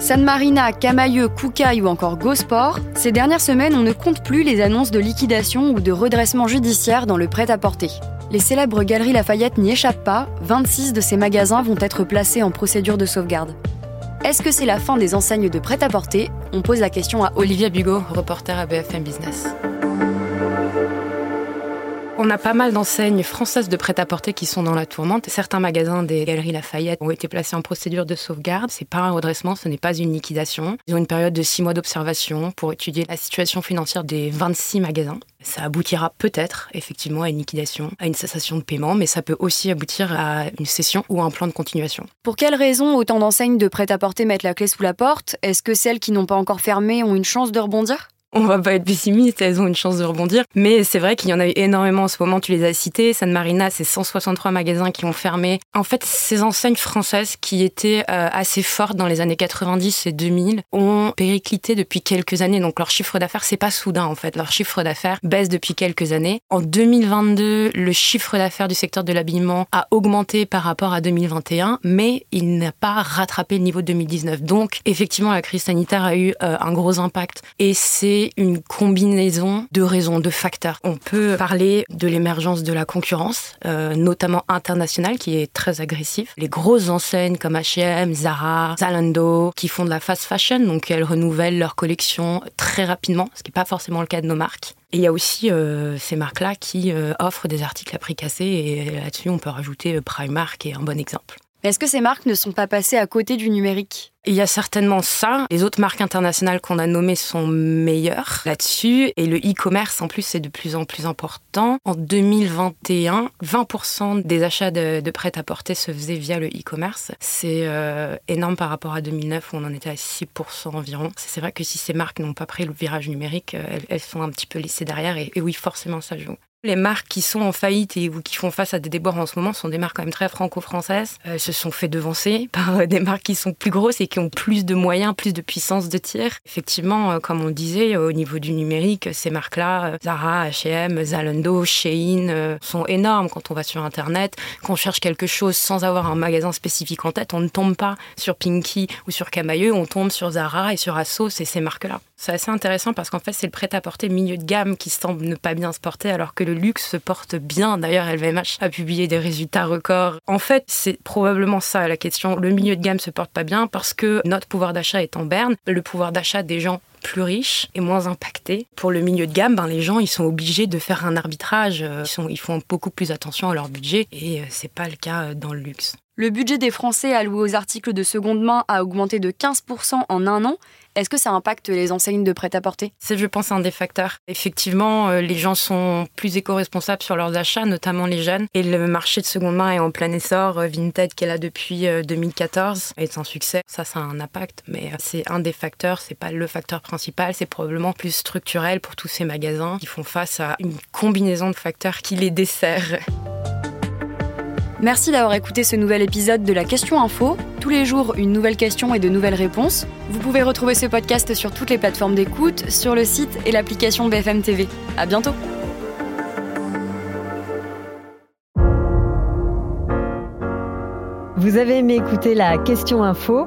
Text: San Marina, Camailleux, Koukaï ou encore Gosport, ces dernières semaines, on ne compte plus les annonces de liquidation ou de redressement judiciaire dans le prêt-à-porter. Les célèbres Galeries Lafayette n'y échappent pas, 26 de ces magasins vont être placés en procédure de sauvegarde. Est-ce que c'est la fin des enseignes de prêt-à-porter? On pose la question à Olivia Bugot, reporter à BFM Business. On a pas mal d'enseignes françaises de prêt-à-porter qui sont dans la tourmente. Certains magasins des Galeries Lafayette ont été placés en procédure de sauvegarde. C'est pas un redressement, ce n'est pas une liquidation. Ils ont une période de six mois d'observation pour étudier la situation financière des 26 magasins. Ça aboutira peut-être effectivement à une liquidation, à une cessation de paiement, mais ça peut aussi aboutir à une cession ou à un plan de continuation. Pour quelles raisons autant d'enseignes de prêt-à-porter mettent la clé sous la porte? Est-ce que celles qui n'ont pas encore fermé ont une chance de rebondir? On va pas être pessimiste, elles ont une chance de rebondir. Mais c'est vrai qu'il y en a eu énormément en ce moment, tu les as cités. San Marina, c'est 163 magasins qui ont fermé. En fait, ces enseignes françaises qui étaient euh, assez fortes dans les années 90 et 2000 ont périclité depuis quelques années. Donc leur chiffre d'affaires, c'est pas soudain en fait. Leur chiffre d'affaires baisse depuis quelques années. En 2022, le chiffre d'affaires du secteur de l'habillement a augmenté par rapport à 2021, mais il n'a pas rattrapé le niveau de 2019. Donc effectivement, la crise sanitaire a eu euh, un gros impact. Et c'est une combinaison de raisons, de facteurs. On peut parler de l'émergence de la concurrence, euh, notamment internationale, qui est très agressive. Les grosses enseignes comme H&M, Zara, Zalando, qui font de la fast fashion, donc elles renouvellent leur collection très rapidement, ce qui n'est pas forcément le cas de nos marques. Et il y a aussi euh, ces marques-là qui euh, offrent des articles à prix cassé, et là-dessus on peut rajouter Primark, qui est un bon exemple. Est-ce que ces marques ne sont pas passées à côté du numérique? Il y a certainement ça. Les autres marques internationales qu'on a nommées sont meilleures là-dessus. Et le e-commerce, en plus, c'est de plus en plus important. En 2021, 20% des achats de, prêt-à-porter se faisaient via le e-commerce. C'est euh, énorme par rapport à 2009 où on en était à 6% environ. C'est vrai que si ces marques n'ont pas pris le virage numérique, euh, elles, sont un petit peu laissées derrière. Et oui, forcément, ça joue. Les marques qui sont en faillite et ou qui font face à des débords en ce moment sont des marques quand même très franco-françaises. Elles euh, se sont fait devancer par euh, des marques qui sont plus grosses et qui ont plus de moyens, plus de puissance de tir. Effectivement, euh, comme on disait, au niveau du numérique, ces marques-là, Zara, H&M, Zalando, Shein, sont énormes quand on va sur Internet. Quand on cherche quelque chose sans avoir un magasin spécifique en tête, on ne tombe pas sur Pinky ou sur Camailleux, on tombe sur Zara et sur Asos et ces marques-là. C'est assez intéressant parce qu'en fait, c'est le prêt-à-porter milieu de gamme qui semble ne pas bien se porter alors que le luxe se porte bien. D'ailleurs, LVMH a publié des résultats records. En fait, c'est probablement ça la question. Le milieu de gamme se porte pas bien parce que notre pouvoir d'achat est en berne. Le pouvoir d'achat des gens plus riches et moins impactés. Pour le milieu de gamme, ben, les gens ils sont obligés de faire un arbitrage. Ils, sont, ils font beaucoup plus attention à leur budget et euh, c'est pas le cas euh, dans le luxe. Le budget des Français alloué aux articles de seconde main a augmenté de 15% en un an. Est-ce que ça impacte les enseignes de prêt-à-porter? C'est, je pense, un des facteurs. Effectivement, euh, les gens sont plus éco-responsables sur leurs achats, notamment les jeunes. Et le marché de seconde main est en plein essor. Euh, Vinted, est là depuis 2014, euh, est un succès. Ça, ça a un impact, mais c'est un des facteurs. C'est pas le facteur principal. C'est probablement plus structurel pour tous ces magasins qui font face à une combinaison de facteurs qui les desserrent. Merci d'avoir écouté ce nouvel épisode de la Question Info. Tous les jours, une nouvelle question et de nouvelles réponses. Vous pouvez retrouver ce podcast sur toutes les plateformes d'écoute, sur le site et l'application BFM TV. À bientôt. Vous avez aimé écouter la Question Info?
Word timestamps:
San 0.00 0.24
Marina, 0.24 0.72
Camailleux, 0.72 1.28
Koukaï 1.28 1.82
ou 1.82 1.86
encore 1.86 2.16
Gosport, 2.16 2.78
ces 2.94 3.12
dernières 3.12 3.40
semaines, 3.40 3.74
on 3.74 3.82
ne 3.82 3.92
compte 3.92 4.24
plus 4.24 4.42
les 4.42 4.62
annonces 4.62 4.90
de 4.90 4.98
liquidation 4.98 5.72
ou 5.72 5.80
de 5.80 5.92
redressement 5.92 6.48
judiciaire 6.48 7.06
dans 7.06 7.18
le 7.18 7.28
prêt-à-porter. 7.28 7.90
Les 8.30 8.38
célèbres 8.38 8.82
Galeries 8.82 9.12
Lafayette 9.12 9.58
n'y 9.58 9.72
échappent 9.72 10.02
pas, 10.02 10.26
26 10.40 10.94
de 10.94 11.02
ces 11.02 11.18
magasins 11.18 11.60
vont 11.60 11.76
être 11.78 12.02
placés 12.04 12.42
en 12.42 12.50
procédure 12.50 12.96
de 12.96 13.04
sauvegarde. 13.04 13.54
Est-ce 14.24 14.40
que 14.40 14.50
c'est 14.50 14.64
la 14.64 14.78
fin 14.78 14.96
des 14.96 15.14
enseignes 15.14 15.50
de 15.50 15.58
prêt-à-porter? 15.58 16.30
On 16.54 16.62
pose 16.62 16.80
la 16.80 16.88
question 16.88 17.22
à 17.22 17.32
Olivia 17.36 17.68
Bugot, 17.68 18.02
reporter 18.08 18.58
à 18.58 18.64
BFM 18.64 19.02
Business. 19.02 19.48
On 22.22 22.28
a 22.28 22.36
pas 22.36 22.52
mal 22.52 22.74
d'enseignes 22.74 23.22
françaises 23.22 23.70
de 23.70 23.76
prêt-à-porter 23.78 24.34
qui 24.34 24.44
sont 24.44 24.62
dans 24.62 24.74
la 24.74 24.84
tourmente. 24.84 25.30
Certains 25.30 25.58
magasins 25.58 26.02
des 26.02 26.26
Galeries 26.26 26.52
Lafayette 26.52 26.98
ont 27.00 27.10
été 27.10 27.28
placés 27.28 27.56
en 27.56 27.62
procédure 27.62 28.04
de 28.04 28.14
sauvegarde. 28.14 28.70
C'est 28.70 28.86
pas 28.86 28.98
un 28.98 29.12
redressement, 29.12 29.56
ce 29.56 29.70
n'est 29.70 29.78
pas 29.78 29.96
une 29.96 30.12
liquidation. 30.12 30.76
Ils 30.86 30.94
ont 30.94 30.98
une 30.98 31.06
période 31.06 31.32
de 31.32 31.40
six 31.40 31.62
mois 31.62 31.72
d'observation 31.72 32.52
pour 32.52 32.74
étudier 32.74 33.06
la 33.08 33.16
situation 33.16 33.62
financière 33.62 34.04
des 34.04 34.28
26 34.28 34.80
magasins. 34.80 35.18
Ça 35.40 35.62
aboutira 35.62 36.12
peut-être 36.18 36.68
effectivement 36.74 37.22
à 37.22 37.30
une 37.30 37.38
liquidation, 37.38 37.90
à 37.98 38.06
une 38.06 38.12
cessation 38.12 38.58
de 38.58 38.64
paiement, 38.64 38.94
mais 38.94 39.06
ça 39.06 39.22
peut 39.22 39.36
aussi 39.38 39.70
aboutir 39.70 40.12
à 40.12 40.44
une 40.58 40.66
cession 40.66 41.04
ou 41.08 41.22
à 41.22 41.24
un 41.24 41.30
plan 41.30 41.46
de 41.46 41.52
continuation. 41.52 42.04
Pour 42.22 42.36
quelles 42.36 42.54
raisons 42.54 42.96
autant 42.96 43.18
d'enseignes 43.18 43.56
de 43.56 43.66
prêt-à-porter 43.66 44.26
mettent 44.26 44.42
la 44.42 44.52
clé 44.52 44.66
sous 44.66 44.82
la 44.82 44.92
porte? 44.92 45.36
Est-ce 45.40 45.62
que 45.62 45.72
celles 45.72 46.00
qui 46.00 46.12
n'ont 46.12 46.26
pas 46.26 46.36
encore 46.36 46.60
fermé 46.60 47.02
ont 47.02 47.14
une 47.14 47.24
chance 47.24 47.50
de 47.50 47.60
rebondir? 47.60 48.08
On 48.32 48.44
va 48.46 48.58
pas 48.58 48.74
être 48.74 48.84
pessimiste, 48.84 49.42
elles 49.42 49.60
ont 49.60 49.66
une 49.66 49.74
chance 49.74 49.98
de 49.98 50.04
rebondir. 50.04 50.44
Mais 50.54 50.84
c'est 50.84 50.98
vrai 50.98 51.16
qu'il 51.16 51.30
y 51.30 51.34
en 51.34 51.40
a 51.40 51.48
eu 51.48 51.52
énormément 51.56 52.04
en 52.04 52.08
ce 52.08 52.16
moment, 52.20 52.40
tu 52.40 52.52
les 52.52 52.64
as 52.64 52.74
cités. 52.74 53.12
San 53.12 53.30
Marina, 53.32 53.70
c'est 53.70 53.84
163 53.84 54.50
magasins 54.50 54.90
qui 54.90 55.04
ont 55.04 55.12
fermé. 55.12 55.60
En 55.74 55.82
fait, 55.82 56.04
ces 56.04 56.42
enseignes 56.42 56.76
françaises 56.76 57.36
qui 57.40 57.64
étaient 57.64 58.04
euh, 58.10 58.28
assez 58.32 58.62
fortes 58.62 58.96
dans 58.96 59.06
les 59.06 59.20
années 59.20 59.36
90 59.36 60.06
et 60.06 60.12
2000 60.12 60.62
ont 60.72 61.12
périclité 61.16 61.74
depuis 61.74 62.02
quelques 62.02 62.42
années. 62.42 62.60
Donc 62.60 62.78
leur 62.78 62.90
chiffre 62.90 63.18
d'affaires, 63.18 63.44
c'est 63.44 63.56
pas 63.56 63.70
soudain 63.70 64.04
en 64.04 64.14
fait. 64.14 64.36
Leur 64.36 64.52
chiffre 64.52 64.82
d'affaires 64.82 65.18
baisse 65.22 65.48
depuis 65.48 65.74
quelques 65.74 66.12
années. 66.12 66.40
En 66.50 66.60
2022, 66.60 67.70
le 67.74 67.92
chiffre 67.92 68.36
d'affaires 68.38 68.68
du 68.68 68.74
secteur 68.74 69.02
de 69.02 69.12
l'habillement 69.12 69.66
a 69.72 69.88
augmenté 69.90 70.46
par 70.46 70.62
rapport 70.62 70.92
à 70.92 71.00
2021, 71.00 71.80
mais 71.82 72.26
il 72.30 72.58
n'a 72.58 72.72
pas 72.72 73.02
rattrapé 73.02 73.58
le 73.58 73.64
niveau 73.64 73.80
de 73.80 73.86
2019. 73.86 74.42
Donc 74.42 74.80
effectivement, 74.84 75.32
la 75.32 75.42
crise 75.42 75.64
sanitaire 75.64 76.04
a 76.04 76.16
eu 76.16 76.34
euh, 76.42 76.56
un 76.60 76.72
gros 76.72 77.00
impact. 77.00 77.42
Et 77.58 77.74
c'est 77.74 78.19
une 78.36 78.62
combinaison 78.62 79.66
de 79.72 79.82
raisons, 79.82 80.20
de 80.20 80.30
facteurs. 80.30 80.78
On 80.84 80.96
peut 80.96 81.36
parler 81.38 81.84
de 81.90 82.06
l'émergence 82.06 82.62
de 82.62 82.72
la 82.72 82.84
concurrence, 82.84 83.54
euh, 83.64 83.94
notamment 83.94 84.44
internationale, 84.48 85.18
qui 85.18 85.36
est 85.36 85.52
très 85.52 85.80
agressive. 85.80 86.30
Les 86.36 86.48
grosses 86.48 86.88
enseignes 86.88 87.36
comme 87.36 87.54
H&M, 87.56 88.12
Zara, 88.14 88.74
Zalando, 88.78 89.52
qui 89.56 89.68
font 89.68 89.84
de 89.84 89.90
la 89.90 90.00
fast 90.00 90.22
fashion, 90.22 90.60
donc 90.60 90.90
elles 90.90 91.04
renouvellent 91.04 91.58
leur 91.58 91.74
collection 91.74 92.42
très 92.56 92.84
rapidement, 92.84 93.28
ce 93.34 93.42
qui 93.42 93.50
n'est 93.50 93.60
pas 93.60 93.64
forcément 93.64 94.00
le 94.00 94.06
cas 94.06 94.20
de 94.20 94.26
nos 94.26 94.36
marques. 94.36 94.74
Et 94.92 94.96
il 94.96 95.02
y 95.02 95.06
a 95.06 95.12
aussi 95.12 95.50
euh, 95.50 95.98
ces 95.98 96.16
marques-là 96.16 96.54
qui 96.56 96.92
euh, 96.92 97.12
offrent 97.20 97.48
des 97.48 97.62
articles 97.62 97.94
à 97.94 97.98
prix 97.98 98.16
cassé, 98.16 98.44
et 98.44 98.90
là-dessus 98.90 99.28
on 99.28 99.38
peut 99.38 99.50
rajouter 99.50 100.00
Primark, 100.00 100.58
qui 100.58 100.70
est 100.70 100.74
un 100.74 100.80
bon 100.80 100.98
exemple. 100.98 101.38
Est-ce 101.62 101.78
que 101.78 101.86
ces 101.86 102.00
marques 102.00 102.24
ne 102.24 102.34
sont 102.34 102.52
pas 102.52 102.66
passées 102.66 102.96
à 102.96 103.06
côté 103.06 103.36
du 103.36 103.50
numérique? 103.50 104.14
Il 104.24 104.34
y 104.34 104.40
a 104.40 104.46
certainement 104.46 105.02
ça. 105.02 105.46
Les 105.50 105.62
autres 105.62 105.78
marques 105.78 106.00
internationales 106.00 106.60
qu'on 106.62 106.78
a 106.78 106.86
nommées 106.86 107.16
sont 107.16 107.46
meilleures 107.46 108.40
là-dessus. 108.46 109.12
Et 109.16 109.26
le 109.26 109.36
e-commerce, 109.36 110.00
en 110.00 110.08
plus, 110.08 110.22
c'est 110.22 110.40
de 110.40 110.48
plus 110.48 110.74
en 110.74 110.86
plus 110.86 111.04
important. 111.04 111.78
En 111.84 111.94
2021, 111.94 113.30
20% 113.42 114.22
des 114.22 114.42
achats 114.42 114.70
de, 114.70 115.10
prêt-à-porter 115.10 115.74
se 115.74 115.92
faisaient 115.92 116.16
via 116.16 116.38
le 116.38 116.46
e-commerce. 116.46 117.12
C'est 117.20 117.66
euh, 117.66 118.16
énorme 118.28 118.56
par 118.56 118.70
rapport 118.70 118.94
à 118.94 119.02
2009 119.02 119.52
où 119.52 119.56
on 119.56 119.64
en 119.64 119.74
était 119.74 119.90
à 119.90 119.94
6% 119.94 120.74
environ. 120.74 121.10
C'est 121.16 121.40
vrai 121.40 121.52
que 121.52 121.64
si 121.64 121.76
ces 121.76 121.92
marques 121.92 122.20
n'ont 122.20 122.34
pas 122.34 122.46
pris 122.46 122.64
le 122.64 122.72
virage 122.72 123.08
numérique, 123.08 123.54
euh, 123.54 123.78
elles, 123.90 124.00
sont 124.00 124.22
un 124.22 124.30
petit 124.30 124.46
peu 124.46 124.58
laissées 124.58 124.86
derrière. 124.86 125.18
Et 125.18 125.32
oui, 125.36 125.52
forcément, 125.52 126.00
ça 126.00 126.16
joue. 126.16 126.36
Les 126.62 126.76
marques 126.76 127.08
qui 127.08 127.22
sont 127.22 127.40
en 127.40 127.52
faillite 127.52 127.96
et 127.96 128.10
ou 128.10 128.20
qui 128.20 128.36
font 128.36 128.50
face 128.50 128.74
à 128.74 128.78
des 128.78 128.90
débords 128.90 129.16
en 129.16 129.24
ce 129.24 129.38
moment 129.38 129.54
sont 129.54 129.70
des 129.70 129.78
marques 129.78 129.96
quand 129.96 130.02
même 130.02 130.12
très 130.12 130.28
franco-françaises. 130.28 131.16
Elles 131.24 131.32
euh, 131.32 131.38
se 131.38 131.52
sont 131.52 131.70
fait 131.70 131.88
devancer 131.88 132.48
par 132.52 132.80
euh, 132.80 132.86
des 132.86 133.00
marques 133.00 133.22
qui 133.22 133.34
sont 133.34 133.54
plus 133.54 133.70
grosses 133.70 134.02
et 134.02 134.08
qui 134.08 134.18
ont 134.18 134.28
plus 134.28 134.66
de 134.66 134.74
moyens, 134.74 135.14
plus 135.16 135.32
de 135.32 135.40
puissance 135.40 135.88
de 135.88 135.96
tir. 135.96 136.36
Effectivement, 136.44 137.12
euh, 137.12 137.18
comme 137.18 137.40
on 137.42 137.48
disait, 137.48 137.96
au 137.96 138.12
niveau 138.12 138.38
du 138.38 138.52
numérique, 138.52 139.08
ces 139.14 139.30
marques-là, 139.30 139.96
Zara, 140.04 140.50
H&M, 140.50 141.02
Zalando, 141.02 141.64
Shein, 141.64 142.58
sont 142.60 142.84
énormes 142.84 143.30
quand 143.30 143.50
on 143.50 143.54
va 143.54 143.62
sur 143.62 143.82
Internet. 143.82 144.36
Quand 144.62 144.74
on 144.74 144.76
cherche 144.76 145.00
quelque 145.00 145.26
chose 145.26 145.56
sans 145.56 145.84
avoir 145.84 146.10
un 146.10 146.14
magasin 146.14 146.52
spécifique 146.52 147.06
en 147.06 147.12
tête, 147.12 147.32
on 147.32 147.40
ne 147.40 147.48
tombe 147.48 147.74
pas 147.74 147.96
sur 148.18 148.36
Pinky 148.36 148.86
ou 149.08 149.10
sur 149.10 149.30
Camailleux, 149.30 149.72
on 149.72 149.86
tombe 149.86 150.10
sur 150.10 150.30
Zara 150.32 150.74
et 150.74 150.76
sur 150.76 150.98
Asos 150.98 151.40
et 151.40 151.46
ces 151.46 151.60
marques-là. 151.62 152.02
C'est 152.22 152.32
assez 152.32 152.50
intéressant 152.50 152.92
parce 152.92 153.08
qu'en 153.08 153.18
fait, 153.18 153.32
c'est 153.32 153.46
le 153.46 153.50
prêt-à-porter 153.50 154.10
milieu 154.10 154.36
de 154.36 154.44
gamme 154.44 154.76
qui 154.76 154.90
semble 154.90 155.24
ne 155.24 155.36
pas 155.36 155.54
bien 155.54 155.72
se 155.72 155.80
porter 155.80 156.10
alors 156.10 156.34
que 156.34 156.44
le 156.44 156.52
luxe 156.52 156.86
se 156.86 156.98
porte 156.98 157.34
bien. 157.34 157.78
D'ailleurs, 157.78 158.04
LVMH 158.14 158.58
a 158.60 158.68
publié 158.68 159.08
des 159.08 159.18
résultats 159.18 159.64
records. 159.64 160.18
En 160.26 160.38
fait, 160.38 160.64
c'est 160.66 161.02
probablement 161.02 161.60
ça 161.60 161.88
la 161.88 161.96
question. 161.96 162.36
Le 162.36 162.50
milieu 162.50 162.76
de 162.76 162.82
gamme 162.82 163.00
se 163.00 163.08
porte 163.08 163.30
pas 163.30 163.42
bien 163.42 163.66
parce 163.68 163.94
que 163.94 164.20
notre 164.26 164.46
pouvoir 164.48 164.74
d'achat 164.74 165.02
est 165.02 165.16
en 165.16 165.24
berne. 165.24 165.56
Le 165.66 165.80
pouvoir 165.80 166.12
d'achat 166.12 166.42
des 166.42 166.60
gens 166.60 166.82
plus 167.00 167.22
riches 167.22 167.68
et 167.74 167.80
moins 167.80 168.06
impactés. 168.06 168.66
Pour 168.76 168.90
le 168.90 169.00
milieu 169.00 169.26
de 169.26 169.32
gamme, 169.32 169.56
ben, 169.56 169.66
les 169.66 169.82
gens 169.82 169.98
ils 169.98 170.06
sont 170.06 170.24
obligés 170.24 170.66
de 170.66 170.78
faire 170.78 171.06
un 171.06 171.16
arbitrage. 171.16 171.80
Ils, 171.80 172.06
sont, 172.06 172.28
ils 172.28 172.38
font 172.38 172.60
beaucoup 172.68 172.90
plus 172.90 173.10
attention 173.10 173.50
à 173.50 173.54
leur 173.54 173.68
budget 173.68 174.06
et 174.12 174.40
euh, 174.40 174.44
c'est 174.48 174.72
pas 174.72 174.88
le 174.88 174.96
cas 174.96 175.22
euh, 175.22 175.34
dans 175.34 175.52
le 175.52 175.60
luxe. 175.60 175.96
Le 176.16 176.30
budget 176.30 176.58
des 176.58 176.70
Français 176.70 177.14
alloué 177.14 177.50
aux 177.50 177.54
articles 177.54 177.92
de 177.92 178.02
seconde 178.02 178.42
main 178.42 178.64
a 178.68 178.82
augmenté 178.82 179.20
de 179.20 179.30
15% 179.30 180.02
en 180.08 180.26
un 180.26 180.44
an. 180.44 180.58
Est-ce 180.96 181.08
que 181.08 181.16
ça 181.16 181.30
impacte 181.30 181.68
les 181.68 181.92
enseignes 181.92 182.24
de 182.24 182.32
prêt-à-porter? 182.32 182.92
C'est, 182.98 183.16
je 183.16 183.26
pense, 183.26 183.52
un 183.52 183.60
des 183.60 183.70
facteurs. 183.70 184.18
Effectivement, 184.26 185.08
euh, 185.08 185.20
les 185.20 185.36
gens 185.36 185.54
sont 185.54 186.08
plus 186.16 186.36
éco-responsables 186.36 187.02
sur 187.02 187.14
leurs 187.14 187.36
achats, 187.36 187.64
notamment 187.64 188.06
les 188.06 188.22
jeunes. 188.22 188.46
Et 188.54 188.64
le 188.64 188.88
marché 188.88 189.20
de 189.20 189.26
seconde 189.26 189.54
main 189.54 189.70
est 189.70 189.78
en 189.78 189.92
plein 189.92 190.10
essor. 190.10 190.58
Euh, 190.58 190.66
Vinted, 190.66 191.12
est 191.20 191.26
là 191.26 191.38
depuis 191.38 191.86
2014, 192.04 192.94
euh, 192.98 193.02
est 193.02 193.18
un 193.18 193.24
succès. 193.24 193.62
Ça, 193.68 193.84
ça 193.84 194.00
a 194.00 194.02
un 194.02 194.18
impact, 194.18 194.64
mais 194.66 194.90
c'est 194.98 195.22
un 195.30 195.38
des 195.38 195.52
facteurs. 195.52 196.00
C'est 196.00 196.16
pas 196.16 196.32
le 196.32 196.46
facteur 196.48 196.80
principal. 196.80 196.89
C'est 196.98 197.46
probablement 197.46 197.92
plus 197.92 198.14
structurel 198.14 198.80
pour 198.80 198.96
tous 198.96 199.08
ces 199.08 199.24
magasins 199.24 199.78
qui 199.80 199.86
font 199.86 200.04
face 200.04 200.40
à 200.40 200.56
une 200.58 200.76
combinaison 200.92 201.50
de 201.50 201.56
facteurs 201.56 201.98
qui 201.98 202.16
les 202.16 202.30
desserrent. 202.30 202.98
Merci 204.82 205.12
d'avoir 205.12 205.34
écouté 205.34 205.62
ce 205.62 205.76
nouvel 205.76 206.00
épisode 206.00 206.42
de 206.42 206.52
la 206.54 206.64
Question 206.64 207.02
Info. 207.02 207.36
Tous 207.60 207.68
les 207.68 207.84
jours, 207.84 208.14
une 208.16 208.32
nouvelle 208.32 208.56
question 208.56 208.94
et 208.94 208.98
de 208.98 209.10
nouvelles 209.10 209.34
réponses. 209.34 209.86
Vous 210.08 210.20
pouvez 210.20 210.42
retrouver 210.42 210.74
ce 210.74 210.86
podcast 210.86 211.34
sur 211.34 211.52
toutes 211.52 211.68
les 211.68 211.76
plateformes 211.76 212.14
d'écoute, 212.14 212.70
sur 212.70 212.94
le 212.94 213.04
site 213.04 213.38
et 213.44 213.52
l'application 213.52 214.08
BFM 214.08 214.40
TV. 214.40 214.66
À 214.96 215.04
bientôt. 215.04 215.32
Vous 221.36 221.56
avez 221.58 221.78
aimé 221.78 221.96
écouter 221.96 222.34
la 222.34 222.56
Question 222.56 223.02
Info? 223.02 223.46